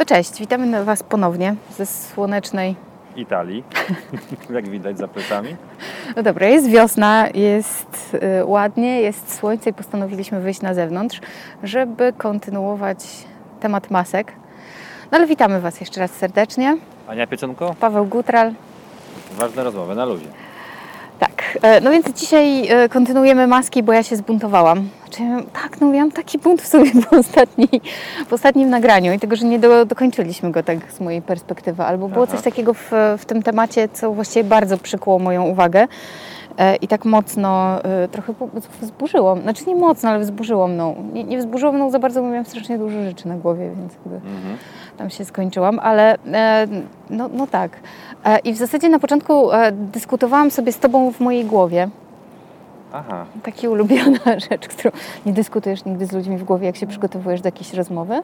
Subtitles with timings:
[0.00, 2.76] To cześć, witamy Was ponownie ze słonecznej.
[3.16, 3.64] Italii,
[4.54, 5.56] jak widać za plecami.
[6.16, 11.20] No dobra, jest wiosna, jest y, ładnie, jest słońce i postanowiliśmy wyjść na zewnątrz,
[11.62, 12.98] żeby kontynuować
[13.60, 14.32] temat masek.
[15.10, 16.76] No ale witamy Was jeszcze raz serdecznie.
[17.08, 18.52] Ania Pieczonko, Paweł Gutral.
[19.32, 20.26] ważne rozmowy na luzie.
[21.20, 24.88] Tak, e, no więc dzisiaj e, kontynuujemy maski, bo ja się zbuntowałam.
[25.04, 27.68] Znaczy, tak, no miałam taki bunt w sobie po, ostatniej,
[28.28, 31.82] po ostatnim nagraniu i tego, że nie do, dokończyliśmy go tak z mojej perspektywy.
[31.82, 32.32] Albo było Aha.
[32.32, 35.88] coś takiego w, w tym temacie, co właściwie bardzo przykuło moją uwagę
[36.58, 37.78] e, i tak mocno
[38.12, 38.34] trochę
[38.80, 39.36] wzburzyło.
[39.36, 40.94] Znaczy nie mocno, ale wzburzyło mną.
[41.12, 44.14] Nie, nie wzburzyło mną za bardzo, bo miałam strasznie dużo rzeczy na głowie, więc jakby
[44.14, 44.56] Mhm.
[44.96, 46.16] tam się skończyłam, ale
[47.10, 47.70] no, no tak.
[48.24, 51.88] E, I w zasadzie na początku e, dyskutowałam sobie z Tobą w mojej głowie.
[52.92, 54.18] Aha, Taki ulubiona
[54.50, 54.90] rzecz, którą
[55.26, 58.20] nie dyskutujesz nigdy z ludźmi w głowie, jak się przygotowujesz do jakiejś rozmowy.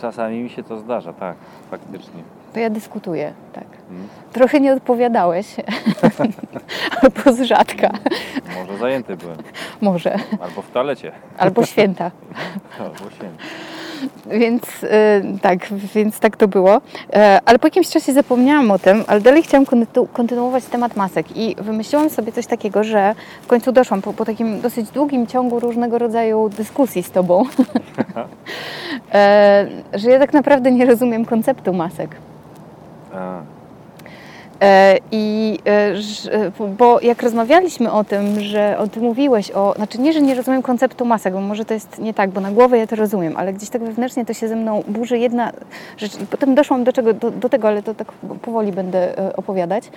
[0.00, 1.36] czasami mi się to zdarza, tak,
[1.70, 2.22] faktycznie.
[2.54, 3.64] To ja dyskutuję, tak.
[3.90, 4.08] Mhm.
[4.32, 5.56] Trochę nie odpowiadałeś,
[7.02, 7.90] albo z rzadka,
[8.56, 9.36] Może zajęty byłem,
[9.80, 12.10] może, albo w toalecie, albo święta.
[12.80, 13.44] albo święty.
[14.30, 14.88] Więc y,
[15.42, 16.80] tak, więc tak to było.
[17.12, 21.36] E, ale po jakimś czasie zapomniałam o tym, ale dalej chciałam kontynu- kontynuować temat masek
[21.36, 25.60] i wymyśliłam sobie coś takiego, że w końcu doszłam po, po takim dosyć długim ciągu
[25.60, 27.44] różnego rodzaju dyskusji z Tobą,
[29.14, 32.16] e, że ja tak naprawdę nie rozumiem konceptu masek.
[33.14, 33.55] A,
[35.12, 40.12] I e, że- bo jak rozmawialiśmy o tym, że o tym mówiłeś, o, znaczy nie,
[40.12, 42.86] że nie rozumiem konceptu masek, bo może to jest nie tak, bo na głowę ja
[42.86, 45.52] to rozumiem, ale gdzieś tak wewnętrznie to się ze mną burzy jedna
[45.96, 46.12] rzecz.
[46.30, 49.90] Potem doszłam do, czego, do, do tego, ale to tak powoli będę e, opowiadać, e,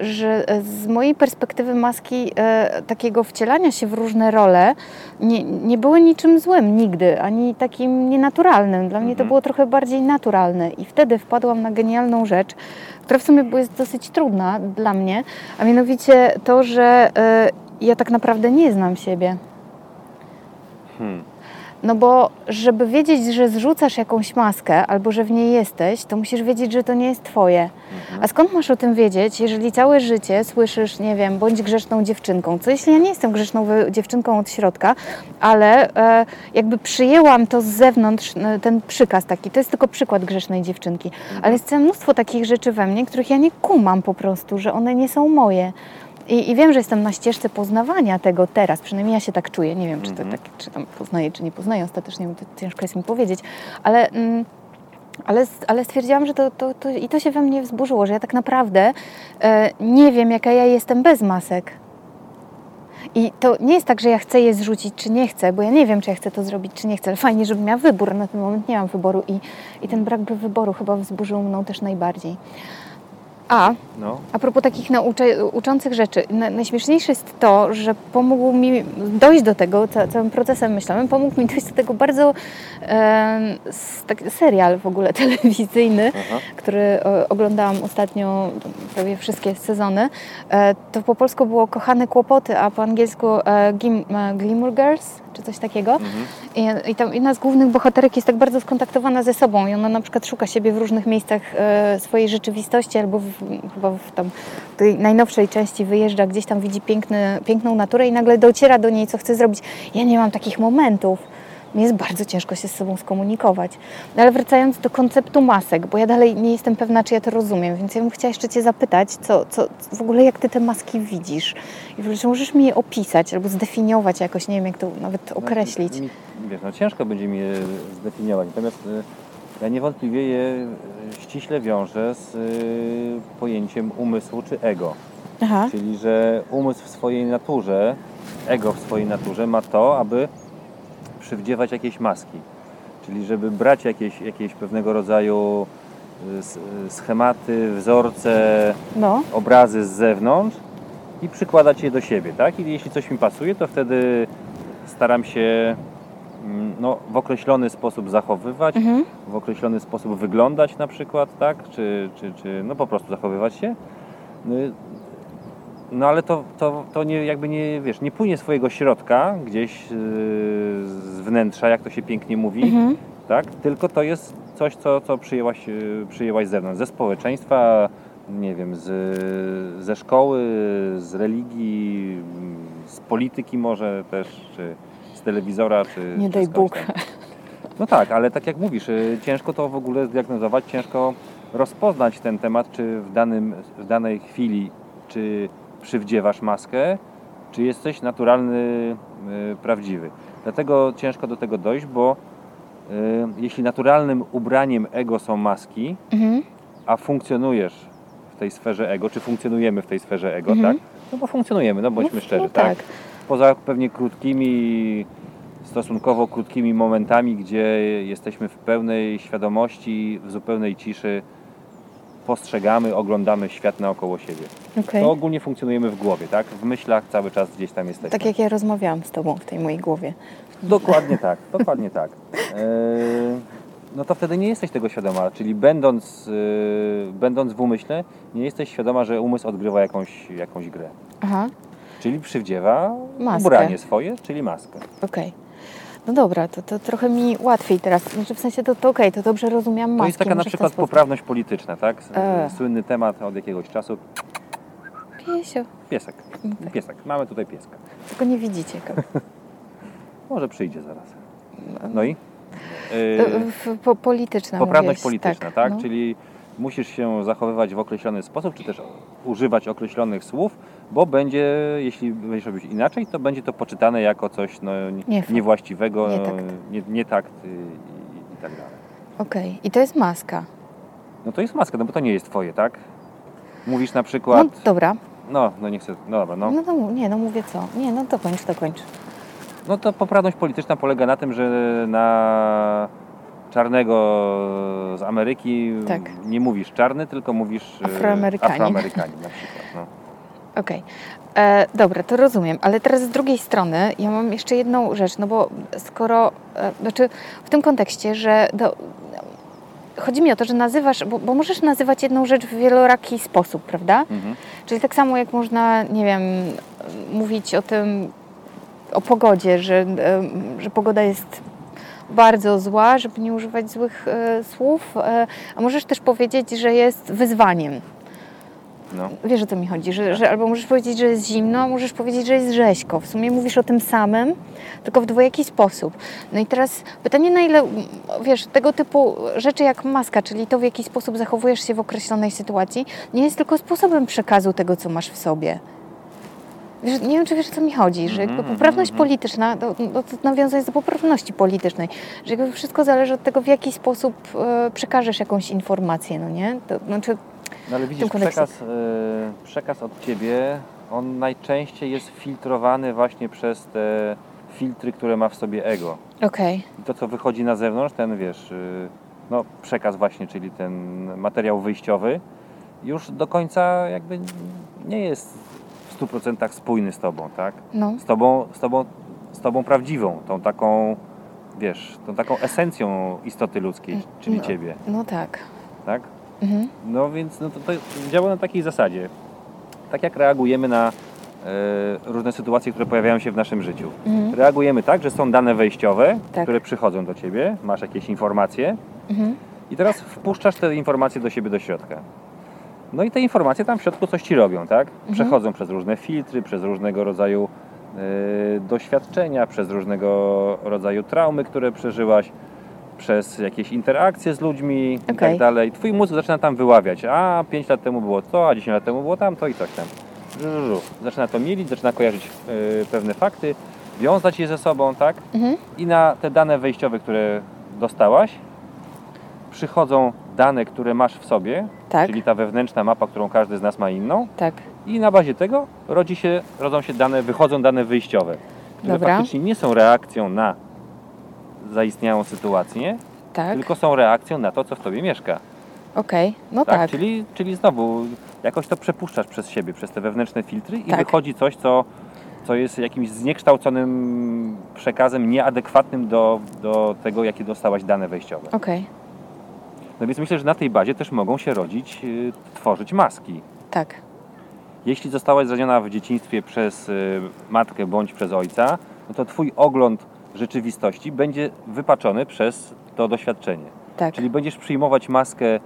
[0.00, 4.74] że z mojej perspektywy maski e, takiego wcielania się w różne role
[5.20, 8.88] nie, nie były niczym złym nigdy, ani takim nienaturalnym.
[8.88, 9.28] Dla mnie to Mhm.
[9.28, 12.54] było trochę bardziej naturalne i wtedy wpadłam na genialną rzecz,
[13.04, 15.24] która w sumie była- jest dosyć trudna dla mnie,
[15.58, 17.48] a mianowicie to, że e,
[17.80, 19.36] ja tak naprawdę nie znam siebie.
[20.98, 21.24] hmm.
[21.82, 26.42] No bo żeby wiedzieć, że zrzucasz jakąś maskę albo że w niej jesteś, to musisz
[26.42, 27.62] wiedzieć, że to nie jest twoje.
[27.62, 28.24] Mhm.
[28.24, 32.58] A skąd masz o tym wiedzieć, jeżeli całe życie słyszysz, nie wiem, bądź grzeczną dziewczynką?
[32.58, 34.94] Co jeśli ja nie jestem grzeczną dziewczynką od środka,
[35.40, 40.24] ale e, jakby przyjęłam to z zewnątrz, e, ten przykaz taki, to jest tylko przykład
[40.24, 41.10] grzecznej dziewczynki,
[41.42, 44.72] ale jest całe mnóstwo takich rzeczy we mnie, których ja nie kumam po prostu, że
[44.72, 45.72] one nie są moje.
[46.28, 49.74] I, I wiem, że jestem na ścieżce poznawania tego teraz, przynajmniej ja się tak czuję.
[49.74, 50.38] Nie wiem, czy to Mhm.
[50.38, 53.40] tak, czy tam poznaję, czy nie poznaję ostatecznie, bo to ciężko jest mi powiedzieć,
[53.82, 54.08] ale.
[54.08, 54.44] Mm,
[55.24, 58.20] ale, ale stwierdziłam, że to, to, to i to się we mnie wzburzyło, że ja
[58.20, 58.92] tak naprawdę
[59.40, 61.72] e, nie wiem, jaka ja jestem bez masek.
[63.14, 65.70] I to nie jest tak, że ja chcę je zrzucić, czy nie chcę, bo ja
[65.70, 67.10] nie wiem, czy ja chcę to zrobić, czy nie chcę.
[67.10, 68.14] Ale fajnie, żebym miała wybór.
[68.14, 69.38] Na ten moment nie mam wyboru i,
[69.82, 72.36] i ten brak wyboru chyba wzburzył mną też najbardziej.
[73.52, 78.84] A No, a propos takich naucze, uczących rzeczy, na, najśmieszniejsze jest to, że pomógł mi
[78.96, 82.34] dojść do tego, ca, całym procesem myślałem, pomógł mi dojść do tego bardzo
[84.06, 86.40] tak, serial w ogóle telewizyjny, aha.
[86.56, 88.50] który o, oglądałam ostatnio
[88.94, 90.08] prawie wszystkie sezony.
[90.50, 95.20] E, to po polsku było Kochane Kłopoty, a po angielsku e, Gim, e, Glimmer Girls,
[95.32, 95.92] czy coś takiego.
[95.92, 96.26] Mhm.
[96.86, 99.88] I, I tam jedna z głównych bohaterek jest tak bardzo skontaktowana ze sobą i ona
[99.88, 103.41] na przykład szuka siebie w różnych miejscach e, swojej rzeczywistości albo w,
[103.74, 104.30] chyba w tam
[104.76, 109.06] tej najnowszej części wyjeżdża, gdzieś tam widzi piękny, piękną naturę i nagle dociera do niej,
[109.06, 109.60] co chce zrobić.
[109.94, 111.18] Ja nie mam takich momentów.
[111.74, 113.72] Mi jest bardzo ciężko się z sobą skomunikować.
[114.16, 117.30] No ale wracając do konceptu masek, bo ja dalej nie jestem pewna, czy ja to
[117.30, 120.60] rozumiem, więc ja bym chciała jeszcze Cię zapytać, co, co w ogóle jak Ty te
[120.60, 121.54] maski widzisz?
[121.98, 126.00] I czy możesz mi je opisać albo zdefiniować jakoś, nie wiem jak to nawet określić.
[126.00, 126.08] Mi,
[126.48, 127.54] wiesz, no ciężko będzie mi je
[128.00, 129.02] zdefiniować, natomiast y,
[129.62, 130.66] ja niewątpliwie je
[131.18, 134.94] y, ściśle wiążę z y, pojęciem umysłu czy ego.
[135.42, 135.68] Aha.
[135.70, 137.94] Czyli, że umysł w swojej naturze,
[138.46, 140.28] ego w swojej naturze ma to, aby
[141.20, 142.38] przywdziewać jakieś maski.
[143.06, 145.66] Czyli, żeby brać jakieś, jakieś pewnego rodzaju
[146.86, 149.22] y, schematy, wzorce, No.
[149.32, 150.56] obrazy z zewnątrz
[151.22, 152.60] i przykładać je do siebie, tak?
[152.60, 154.26] I jeśli coś mi pasuje, to wtedy
[154.86, 155.76] staram się
[156.80, 159.04] no, w określony sposób zachowywać, Mhm.
[159.28, 161.68] w określony sposób wyglądać na przykład, tak?
[161.70, 163.74] Czy, czy, czy no po prostu zachowywać się.
[164.50, 164.72] Y,
[165.92, 169.96] No ale to, to, to nie, jakby nie, wiesz, nie płynie swojego środka gdzieś yy,
[170.86, 172.96] z wnętrza, jak to się pięknie mówi, Mhm.
[173.28, 173.46] tak?
[173.46, 177.88] Tylko to jest coś, co, co przyjęłaś, yy, przyjęłaś z zewnątrz, ze społeczeństwa,
[178.40, 178.88] nie wiem, z,
[179.84, 180.38] ze szkoły,
[180.98, 182.16] z religii,
[182.86, 184.74] z polityki może też, czy
[185.22, 186.74] z telewizora, czy Nie daj Bóg.
[186.74, 186.84] tam.
[187.78, 191.14] No tak, ale tak jak mówisz, y, ciężko to w ogóle zdiagnozować, ciężko
[191.52, 194.70] rozpoznać ten temat, czy w, danym, w danej chwili,
[195.08, 195.48] czy
[195.82, 196.98] przywdziewasz maskę,
[197.52, 198.56] czy jesteś naturalny,
[199.52, 200.10] y, prawdziwy.
[200.42, 202.16] Dlatego ciężko do tego dojść, bo
[202.90, 202.94] y,
[203.38, 206.42] jeśli naturalnym ubraniem ego są maski, Mhm.
[206.86, 207.74] a funkcjonujesz
[208.36, 210.74] w tej sferze ego, czy funkcjonujemy w tej sferze ego, Mhm.
[210.74, 210.84] tak?
[211.12, 212.76] No bo funkcjonujemy, no bądźmy No, szczerzy, no tak?
[212.78, 212.84] tak.
[213.28, 215.06] Poza pewnie krótkimi,
[215.64, 217.64] stosunkowo krótkimi momentami, gdzie
[218.04, 221.22] jesteśmy w pełnej świadomości, w zupełnej ciszy,
[222.26, 224.44] postrzegamy, oglądamy świat naokoło siebie.
[224.80, 225.02] Okej.
[225.02, 226.46] To ogólnie funkcjonujemy w głowie, tak?
[226.46, 228.10] W myślach cały czas gdzieś tam jesteśmy.
[228.10, 230.12] Tak jak ja rozmawiałam z Tobą w tej mojej głowie.
[230.62, 232.10] Dokładnie tak, dokładnie tak.
[232.34, 232.60] Eee,
[233.96, 238.04] no to wtedy nie jesteś tego świadoma, czyli będąc, yy, będąc w umyśle,
[238.34, 240.88] nie jesteś świadoma, że umysł odgrywa jakąś, jakąś grę.
[241.20, 241.48] Aha,
[242.02, 243.46] Czyli przywdziewa Maskę.
[243.46, 244.78] ubranie swoje, czyli maskę.
[245.02, 245.32] okej.
[246.06, 248.02] No dobra, to, to trochę mi łatwiej teraz.
[248.02, 250.02] Znaczy w sensie to, to okej, to dobrze rozumiałam maski.
[250.02, 251.96] To jest taka na przykład poprawność polityczna, tak?
[252.14, 252.50] E.
[252.56, 253.96] Słynny temat od jakiegoś czasu.
[255.26, 255.60] Piesio,
[255.90, 256.14] Piesek.
[256.38, 256.70] Okej.
[256.72, 256.96] Piesek.
[257.06, 257.76] Mamy tutaj pieska.
[258.08, 259.20] tylko nie widzicie go.
[260.34, 261.04] Może przyjdzie zaraz.
[261.94, 262.16] No i?
[262.90, 265.72] To, Yy, po, polityczna poprawność mówiłeś, polityczna, tak?
[265.72, 265.80] no.
[265.80, 266.16] Czyli
[266.58, 268.82] musisz się zachowywać w określony sposób, czy też
[269.24, 270.56] używać określonych słów,
[270.92, 271.46] bo będzie,
[271.78, 274.72] jeśli będziesz robić inaczej, to będzie to poczytane jako coś no,
[275.08, 276.44] nie- niewłaściwego, Nie takt.
[276.70, 278.72] nie, nie takt y, i, i tak dalej.
[279.18, 280.44] Okej, i to jest maska.
[281.26, 282.78] No to jest maska, no bo to nie jest twoje, tak?
[283.66, 284.94] Mówisz na No przykład, dobra,
[285.30, 286.50] no, no nie chcę, no dobra, no.
[286.50, 287.68] no to nie, no mówię co.
[287.76, 288.82] Nie, no dokończ, dokończ.
[289.68, 291.50] No to poprawność polityczna polega na tym, że
[291.88, 292.88] na
[293.50, 293.94] czarnego
[294.96, 296.00] z Ameryki Tak.
[296.26, 298.52] nie mówisz czarny, tylko mówisz e, Afroamerykanin.
[298.62, 299.64] Afroamerykanin na przykład.
[299.74, 299.86] No.
[300.56, 300.82] Okej.
[301.36, 305.26] E, Dobra, to rozumiem, ale teraz z drugiej strony ja mam jeszcze jedną rzecz, no
[305.26, 307.08] bo skoro, e, znaczy
[307.44, 308.76] w tym kontekście, że do,
[309.96, 313.62] chodzi mi o to, że nazywasz, bo, bo możesz nazywać jedną rzecz w wieloraki sposób,
[313.62, 314.00] prawda?
[314.00, 314.36] Mhm.
[314.66, 316.22] Czyli tak samo jak można, nie wiem,
[317.12, 318.12] mówić o tym,
[318.92, 319.96] o pogodzie, że, em,
[320.58, 321.40] że pogoda jest
[322.10, 325.26] bardzo zła, żeby nie używać złych e, słów, e,
[325.56, 327.80] a możesz też powiedzieć, że jest wyzwaniem.
[328.96, 329.08] No.
[329.24, 332.26] Wiesz o co mi chodzi, że, że albo możesz powiedzieć, że jest zimno, możesz powiedzieć,
[332.26, 333.00] że jest rzeźko.
[333.00, 334.34] W sumie mówisz o tym samym,
[334.84, 335.96] tylko w dwojaki sposób.
[336.32, 337.62] No i teraz pytanie, na ile,
[338.22, 342.30] wiesz, tego typu rzeczy jak maska, czyli to, w jaki sposób zachowujesz się w określonej
[342.30, 345.58] sytuacji, nie jest tylko sposobem przekazu tego, co masz w sobie.
[346.82, 349.08] Wiesz, nie wiem, czy wiesz, o co mi chodzi, że jakby Mhm, poprawność mhm.
[349.08, 351.88] polityczna, to, to, to nawiązuje jest do poprawności politycznej,
[352.24, 356.56] że jakby wszystko zależy od tego, w jaki sposób e, przekażesz jakąś informację, no nie?
[356.68, 357.16] To, znaczy,
[357.70, 358.64] No ale widzisz, przekaz, e,
[359.44, 360.60] przekaz od ciebie,
[360.90, 364.16] on najczęściej jest filtrowany właśnie przez te
[364.52, 365.98] filtry, które ma w sobie ego.
[366.22, 368.88] okej, I to, co wychodzi na zewnątrz, ten wiesz, y,
[369.30, 370.72] no przekaz właśnie, czyli ten
[371.16, 372.20] materiał wyjściowy,
[372.84, 374.18] już do końca jakby
[374.84, 375.38] nie jest
[375.88, 377.54] w 100% spójny z tobą, tak?
[377.74, 378.84] no, Z tobą, z tobą,
[379.32, 380.96] z tobą prawdziwą, tą taką,
[381.58, 384.42] wiesz, tą taką esencją istoty ludzkiej, czyli No.
[384.42, 385.38] ciebie, no tak.
[385.86, 386.02] tak?
[386.42, 386.68] Mhm.
[386.86, 387.72] No więc no to, to
[388.10, 389.08] działa na takiej zasadzie.
[389.92, 390.92] Tak jak reagujemy na e,
[392.06, 393.90] różne sytuacje, które pojawiają się w naszym życiu.
[394.06, 394.34] Mhm.
[394.34, 396.42] Reagujemy tak, że są dane wejściowe, Tak.
[396.42, 398.76] które przychodzą do ciebie, masz jakieś informacje
[399.10, 399.36] Mhm.
[399.70, 401.96] i teraz wpuszczasz te informacje do siebie do środka.
[402.92, 404.88] No i te informacje tam w środku coś ci robią, tak?
[404.88, 405.14] Mhm.
[405.14, 407.48] Przechodzą przez różne filtry, przez różnego rodzaju
[408.56, 412.32] e, doświadczenia, przez różnego rodzaju traumy, które przeżyłaś,
[413.02, 415.16] przez jakieś interakcje z ludźmi i Okej.
[415.16, 415.72] tak dalej.
[415.72, 419.02] Twój mózg zaczyna tam wyławiać, a 5 lat temu było to, a 10 lat temu
[419.02, 419.84] było tamto i coś tam.
[420.40, 420.80] Żu.
[421.02, 423.54] Zaczyna to mielić, zaczyna kojarzyć e, pewne fakty,
[424.00, 425.16] wiązać je ze sobą, tak?
[425.34, 425.56] Mhm.
[425.78, 427.40] I na te dane wejściowe, które
[427.80, 428.30] dostałaś,
[429.50, 433.78] przychodzą dane, które masz w sobie, Tak, czyli ta wewnętrzna mapa, którą każdy z nas
[433.78, 434.54] ma inną, tak.
[434.86, 438.36] i na bazie tego rodzi się, rodzą się dane, wychodzą dane wyjściowe,
[438.78, 439.08] które Dobra.
[439.16, 440.54] faktycznie nie są reakcją na
[441.70, 442.96] zaistniałą sytuację,
[443.32, 445.40] Tak, tylko są reakcją na to, co w tobie mieszka.
[445.94, 446.90] okej, no Tak, tak.
[446.90, 448.04] Czyli, czyli znowu
[448.42, 450.98] jakoś to przepuszczasz przez siebie, przez te wewnętrzne filtry i Tak.
[451.06, 451.84] wychodzi coś, co,
[452.44, 458.50] co jest jakimś zniekształconym przekazem, nieadekwatnym do, do tego, jakie dostałaś dane wejściowe.
[458.50, 458.86] Okej,
[460.00, 463.40] No więc myślę, że na tej bazie też mogą się rodzić, y, tworzyć maski.
[463.70, 463.94] tak.
[464.86, 468.78] Jeśli zostałaś zraniona w dzieciństwie przez y, matkę bądź przez ojca,
[469.08, 473.64] no to twój ogląd rzeczywistości będzie wypaczony przez to doświadczenie.
[473.96, 474.14] Tak.
[474.14, 475.60] Czyli będziesz przyjmować maskę, y,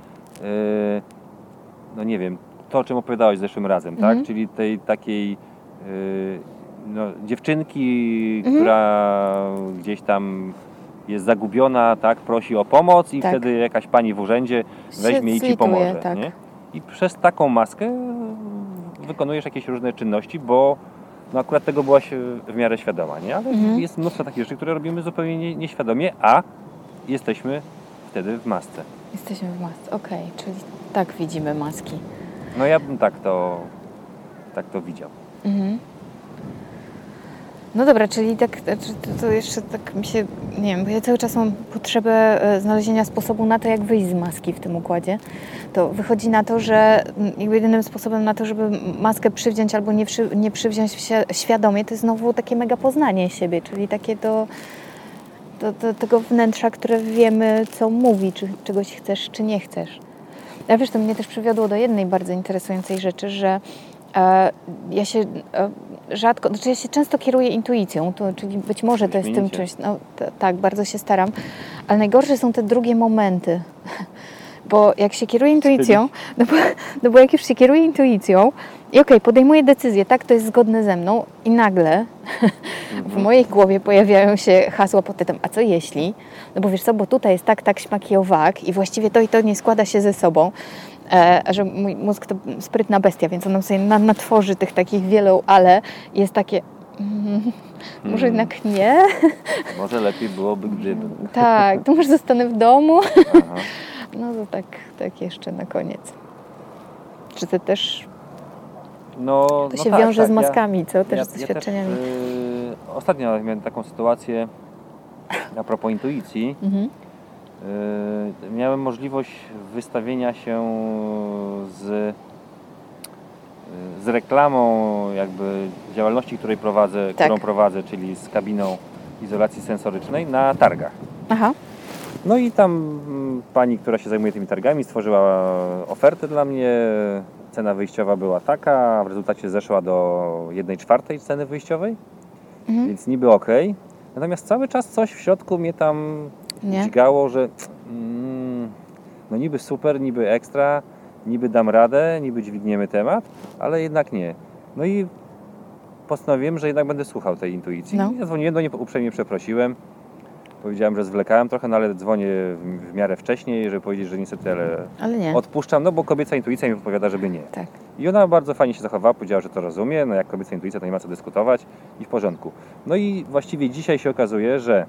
[1.97, 2.39] no nie wiem,
[2.71, 4.19] to o czym opowiadałeś zeszłym razem, Mhm.
[4.19, 4.27] tak?
[4.27, 5.37] Czyli tej takiej
[5.87, 6.39] y,
[6.87, 8.57] no, dziewczynki, Mhm.
[8.57, 9.45] która
[9.79, 10.53] gdzieś tam
[11.09, 13.31] jest zagubiona, tak, prosi o pomoc i Tak.
[13.31, 14.65] wtedy jakaś pani w urzędzie
[15.03, 15.95] weźmie i ci pomoże.
[15.95, 16.19] tak.
[16.75, 17.93] I przez taką maskę
[19.07, 20.77] wykonujesz jakieś różne czynności, bo
[21.33, 22.11] no akurat tego byłaś
[22.49, 23.37] w miarę świadoma, nie?
[23.37, 23.81] Ale Mhm.
[23.81, 26.43] jest mnóstwo takich rzeczy, które robimy zupełnie nie, nieświadomie, a
[27.09, 27.63] jesteśmy
[28.11, 28.83] wtedy w masce.
[29.13, 29.91] Jesteśmy w masce.
[29.91, 30.53] Okej, czyli
[30.93, 31.99] tak widzimy maski.
[32.59, 33.61] No ja bym tak to,
[34.55, 35.09] tak to widział.
[35.45, 35.79] Mhm.
[37.77, 38.89] No dobra, czyli tak, znaczy
[39.21, 40.25] to, jeszcze tak mi się,
[40.59, 44.07] nie wiem, bo ja cały czas mam potrzebę e, znalezienia sposobu na to, jak wyjść
[44.07, 45.19] z maski w tym układzie.
[45.73, 47.05] To wychodzi na to, że
[47.39, 50.93] jedynym sposobem na to, żeby maskę przywdziąć albo nie, przy, nie przywziąć
[51.33, 54.47] świadomie, to jest znowu takie mega poznanie siebie, czyli takie do,
[55.61, 59.99] do, do tego wnętrza, które wiemy, co mówi, czy czegoś chcesz, czy nie chcesz.
[60.69, 63.61] A wiesz, to mnie też przywiodło do jednej bardzo interesującej rzeczy, że
[64.17, 64.53] e,
[64.91, 65.21] ja się
[65.55, 65.71] e,
[66.11, 69.79] rzadko, znaczy ja się często kieruję intuicją, to, czyli być może to jest tym czymś,
[69.79, 71.31] no t- tak, bardzo się staram,
[71.89, 73.61] ale najgorsze są te drugie momenty.
[74.71, 76.09] Bo jak się kieruje intuicją,
[76.39, 76.53] no bo,
[77.03, 78.53] no bo jak już się kieruje intuicją
[78.93, 82.07] i okej, podejmuję decyzję, tak, to jest zgodne ze mną i nagle
[83.07, 86.15] w mojej głowie pojawiają się hasła pod tytułem, a co jeśli?
[86.55, 89.21] No bo wiesz co, bo tutaj jest tak, tak, śmak i owak i właściwie to
[89.21, 90.53] i to nie składa się ze sobą.
[91.13, 95.43] E, że mój mózg to sprytna bestia, więc on sobie na, natworzy tych takich wielu
[95.47, 95.83] ale
[96.15, 96.61] jest takie,
[97.01, 97.43] mm,
[98.05, 98.39] może Mm.
[98.39, 99.03] jednak nie?
[99.79, 101.09] Może lepiej byłoby, gdyby.
[101.33, 103.01] tak, to może zostanę w domu?
[103.31, 103.55] Aha.
[104.19, 104.65] No to tak,
[104.99, 106.13] tak jeszcze na koniec.
[107.35, 108.09] Czy ty też,
[109.19, 111.05] No, to no się tak, wiąże tak, z maskami, co?
[111.05, 111.89] Też ja, z ja doświadczeniami.
[111.97, 112.07] też,
[112.89, 114.49] yy, ostatnio miałem taką sytuację
[115.57, 116.57] a propos intuicji.
[116.63, 116.89] Mhm.
[118.43, 119.31] Yy, miałem możliwość
[119.75, 120.63] wystawienia się
[121.79, 122.15] z, yy,
[124.03, 127.27] z reklamą jakby działalności, której prowadzę, Tak.
[127.27, 128.77] którą prowadzę, czyli z kabiną
[129.23, 130.93] izolacji sensorycznej na targach.
[131.29, 131.53] Aha,
[132.27, 135.51] No i tam mm, pani, która się zajmuje tymi targami, stworzyła
[135.89, 136.71] ofertę dla mnie.
[137.51, 141.97] Cena wyjściowa była taka, w rezultacie zeszła do 1 czwartej ceny wyjściowej,
[142.69, 142.89] mhm.
[142.89, 143.47] więc niby ok.
[144.15, 146.17] Natomiast cały czas coś w środku mnie tam
[146.63, 146.83] nie?
[146.85, 147.49] dźgało, że
[147.91, 148.69] mm,
[149.31, 150.83] no niby super, niby ekstra,
[151.27, 153.25] niby dam radę, niby dźwigniemy temat,
[153.59, 154.35] ale jednak nie.
[154.77, 155.07] No i
[156.09, 157.99] postanowiłem, że jednak będę słuchał tej intuicji.
[157.99, 158.13] No.
[158.27, 159.75] Do niej, uprzejmie przeprosiłem.
[160.63, 164.53] Powiedziałem, że zwlekałem trochę, no ale dzwonię w, w miarę wcześniej, żeby powiedzieć, że niestety
[164.53, 165.35] ale Ale nie.
[165.35, 167.41] odpuszczam, no bo kobieca intuicja mi podpowiada, żeby nie.
[167.41, 167.67] Tak.
[167.99, 170.87] I ona bardzo fajnie się zachowała, powiedziała, że to rozumie, no jak kobieca intuicja, to
[170.87, 171.67] nie ma co dyskutować
[172.01, 172.53] i w porządku.
[172.87, 174.87] No i właściwie dzisiaj się okazuje, że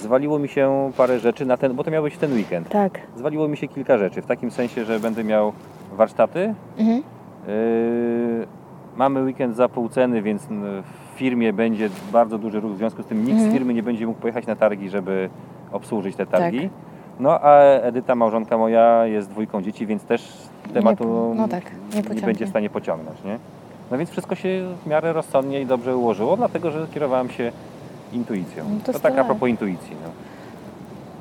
[0.00, 2.68] zwaliło mi się parę rzeczy na ten, bo to miał być ten weekend.
[2.68, 3.00] Tak.
[3.16, 5.52] Zwaliło mi się kilka rzeczy, w takim sensie, że będę miał
[5.92, 6.54] warsztaty.
[6.78, 7.02] Mhm.
[7.48, 8.46] Yy,
[8.96, 13.06] mamy weekend za pół ceny, więc w firmie będzie bardzo duży ruch, w związku z
[13.06, 13.50] tym nikt Mhm.
[13.50, 15.30] z firmy nie będzie mógł pojechać na targi, żeby
[15.72, 16.60] obsłużyć te targi.
[16.60, 16.70] Tak.
[17.20, 20.32] No a Edyta, małżonka moja, jest dwójką dzieci, więc też
[20.74, 21.64] tematu no tak,
[21.94, 22.22] nie pociągnie.
[22.26, 23.24] będzie w stanie pociągnąć.
[23.24, 23.38] Nie?
[23.90, 24.48] No więc wszystko się
[24.84, 27.52] w miarę rozsądnie i dobrze ułożyło, dlatego że kierowałem się
[28.12, 28.64] intuicją.
[28.70, 29.96] No to to tak a propos intuicji.
[30.04, 30.10] No.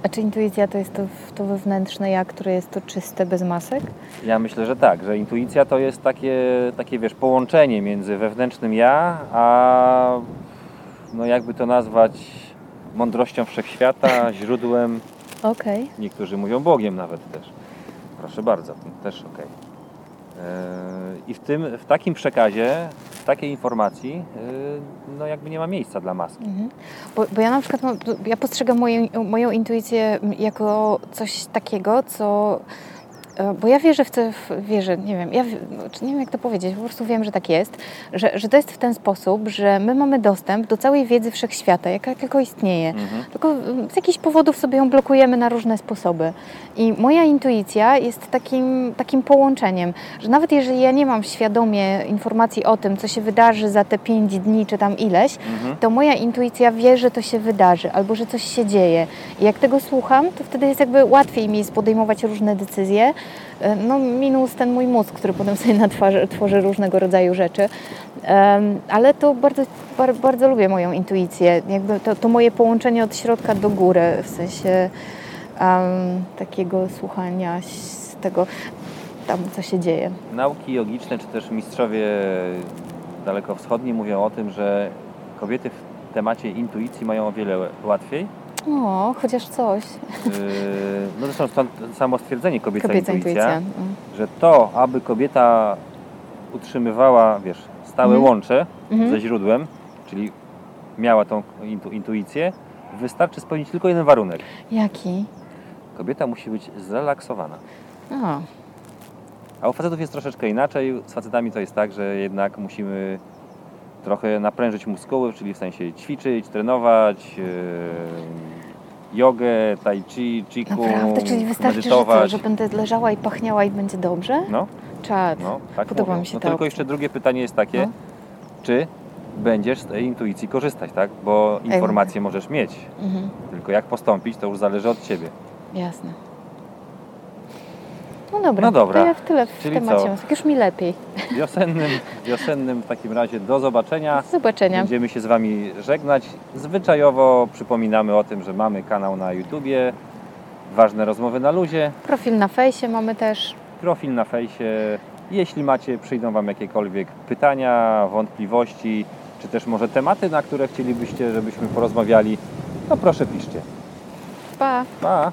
[0.03, 1.01] A czy intuicja to jest to,
[1.36, 3.84] to wewnętrzne ja, które jest to czyste, bez masek?
[4.25, 6.38] Ja myślę, że tak, że intuicja to jest takie,
[6.77, 10.19] takie wiesz, połączenie między wewnętrznym ja, a
[11.13, 12.12] no jakby to nazwać
[12.96, 15.00] mądrością wszechświata, źródłem,
[15.43, 15.89] Okej.
[16.00, 17.50] niektórzy mówią Bogiem nawet też.
[18.19, 19.48] Proszę bardzo, też ok.
[21.27, 22.89] I w, tym, w takim przekazie,
[23.29, 26.45] takiej informacji, yy, no jakby nie ma miejsca dla maski.
[26.45, 26.69] Mhm.
[27.15, 32.59] Bo, bo ja na przykład mam, ja postrzegam moją, moją intuicję jako coś takiego, co.
[33.39, 34.22] e, Bo ja wierzę w to,
[34.60, 35.43] wierzę, nie wiem, ja
[36.01, 37.77] nie wiem jak to powiedzieć, po prostu wiem, że tak jest,
[38.13, 41.89] że, że to jest w ten sposób, że my mamy dostęp do całej wiedzy wszechświata,
[41.89, 42.89] jaka tylko istnieje.
[42.89, 43.24] Mhm.
[43.31, 46.34] Tylko mm, z jakichś powodów sobie ją blokujemy na różne sposoby.
[46.77, 52.63] I moja intuicja jest takim, takim połączeniem, że nawet jeżeli ja nie mam świadomie informacji
[52.65, 55.77] o tym, co się wydarzy za te pięć dni czy tam ileś, Mhm.
[55.77, 59.08] to moja intuicja wie, że to się wydarzy albo że coś się dzieje.
[59.41, 63.13] I jak tego słucham, to wtedy jest jakby łatwiej mi jest podejmować różne decyzje.
[63.62, 67.69] E, No minus ten mój mózg, który potem sobie natwarzy, tworzy różnego rodzaju rzeczy.
[68.89, 69.63] Ale to bardzo,
[69.98, 71.62] bar, bardzo lubię moją intuicję.
[71.69, 74.89] Jakby to, to moje połączenie od środka do góry, w sensie
[75.59, 75.79] em,
[76.39, 77.59] takiego słuchania
[78.21, 78.48] tego
[79.27, 80.12] tam, co się dzieje.
[80.33, 82.07] Nauki jogiczne, czy też mistrzowie
[83.25, 84.89] dalekowschodni mówią o tym, że
[85.39, 88.27] kobiety w temacie intuicji mają o wiele łatwiej.
[88.68, 89.84] O, chociaż coś.
[90.25, 90.32] Yy,
[91.20, 93.82] No zresztą stąd samo stwierdzenie kobieca, Kobieca intuicja, intuicja.
[93.82, 93.96] Mm.
[94.18, 95.75] że to, aby kobieta
[96.54, 98.24] utrzymywała, wiesz, stałe Mhm.
[98.24, 99.10] łącze Mhm.
[99.12, 99.68] ze źródłem,
[100.08, 100.32] czyli
[100.98, 102.54] miała tą intu, intuicję,
[103.00, 104.39] wystarczy spełnić tylko jeden warunek.
[104.72, 105.25] Jaki?
[105.98, 107.56] Kobieta musi być zrelaksowana.
[108.12, 108.42] O,
[109.62, 111.01] A u facetów jest troszeczkę inaczej.
[111.06, 113.20] Z facetami to jest tak, że jednak musimy
[114.03, 117.44] trochę naprężyć muskuły, czyli w sensie ćwiczyć, trenować, yy,
[119.13, 119.48] jogę,
[119.84, 121.22] tai chi, chiku, naprawdę?
[121.22, 122.32] Czyli wystarczy, że, co, medytować.
[122.32, 124.41] że będę leżała i pachniała i będzie dobrze?
[124.50, 124.68] No,
[125.01, 125.39] Czad.
[125.39, 126.20] no, tak Podoba mówią.
[126.20, 127.91] mi się no ta tylko jeszcze drugie pytanie jest takie, No.
[128.63, 128.88] czy
[129.38, 131.10] będziesz z tej intuicji korzystać, tak?
[131.24, 135.29] Bo informacje możesz mieć, Mhm, tylko jak postąpić, to już zależy od Ciebie.
[135.74, 136.10] jasne.
[138.33, 139.01] No dobra, No dobra.
[139.01, 140.00] to ja w tyle w Czyli temacie.
[140.00, 140.21] co?
[140.21, 140.93] Tak już mi lepiej.
[141.31, 141.89] Wiosennym,
[142.25, 144.21] wiosennym w takim razie do zobaczenia.
[144.21, 144.77] Do zobaczenia.
[144.79, 146.24] Będziemy się z Wami żegnać.
[146.55, 149.93] Zwyczajowo przypominamy o tym, że mamy kanał na YouTubie,
[150.75, 153.55] ważne rozmowy na luzie, Profil na fejsie mamy też.
[153.81, 154.65] profil na fejsie.
[155.31, 159.05] Jeśli macie, przyjdą Wam jakiekolwiek pytania, wątpliwości,
[159.41, 162.38] czy też może tematy, na które chcielibyście, żebyśmy porozmawiali,
[162.89, 163.62] to proszę piszcie.
[164.59, 164.86] Pa!
[165.01, 165.31] Pa!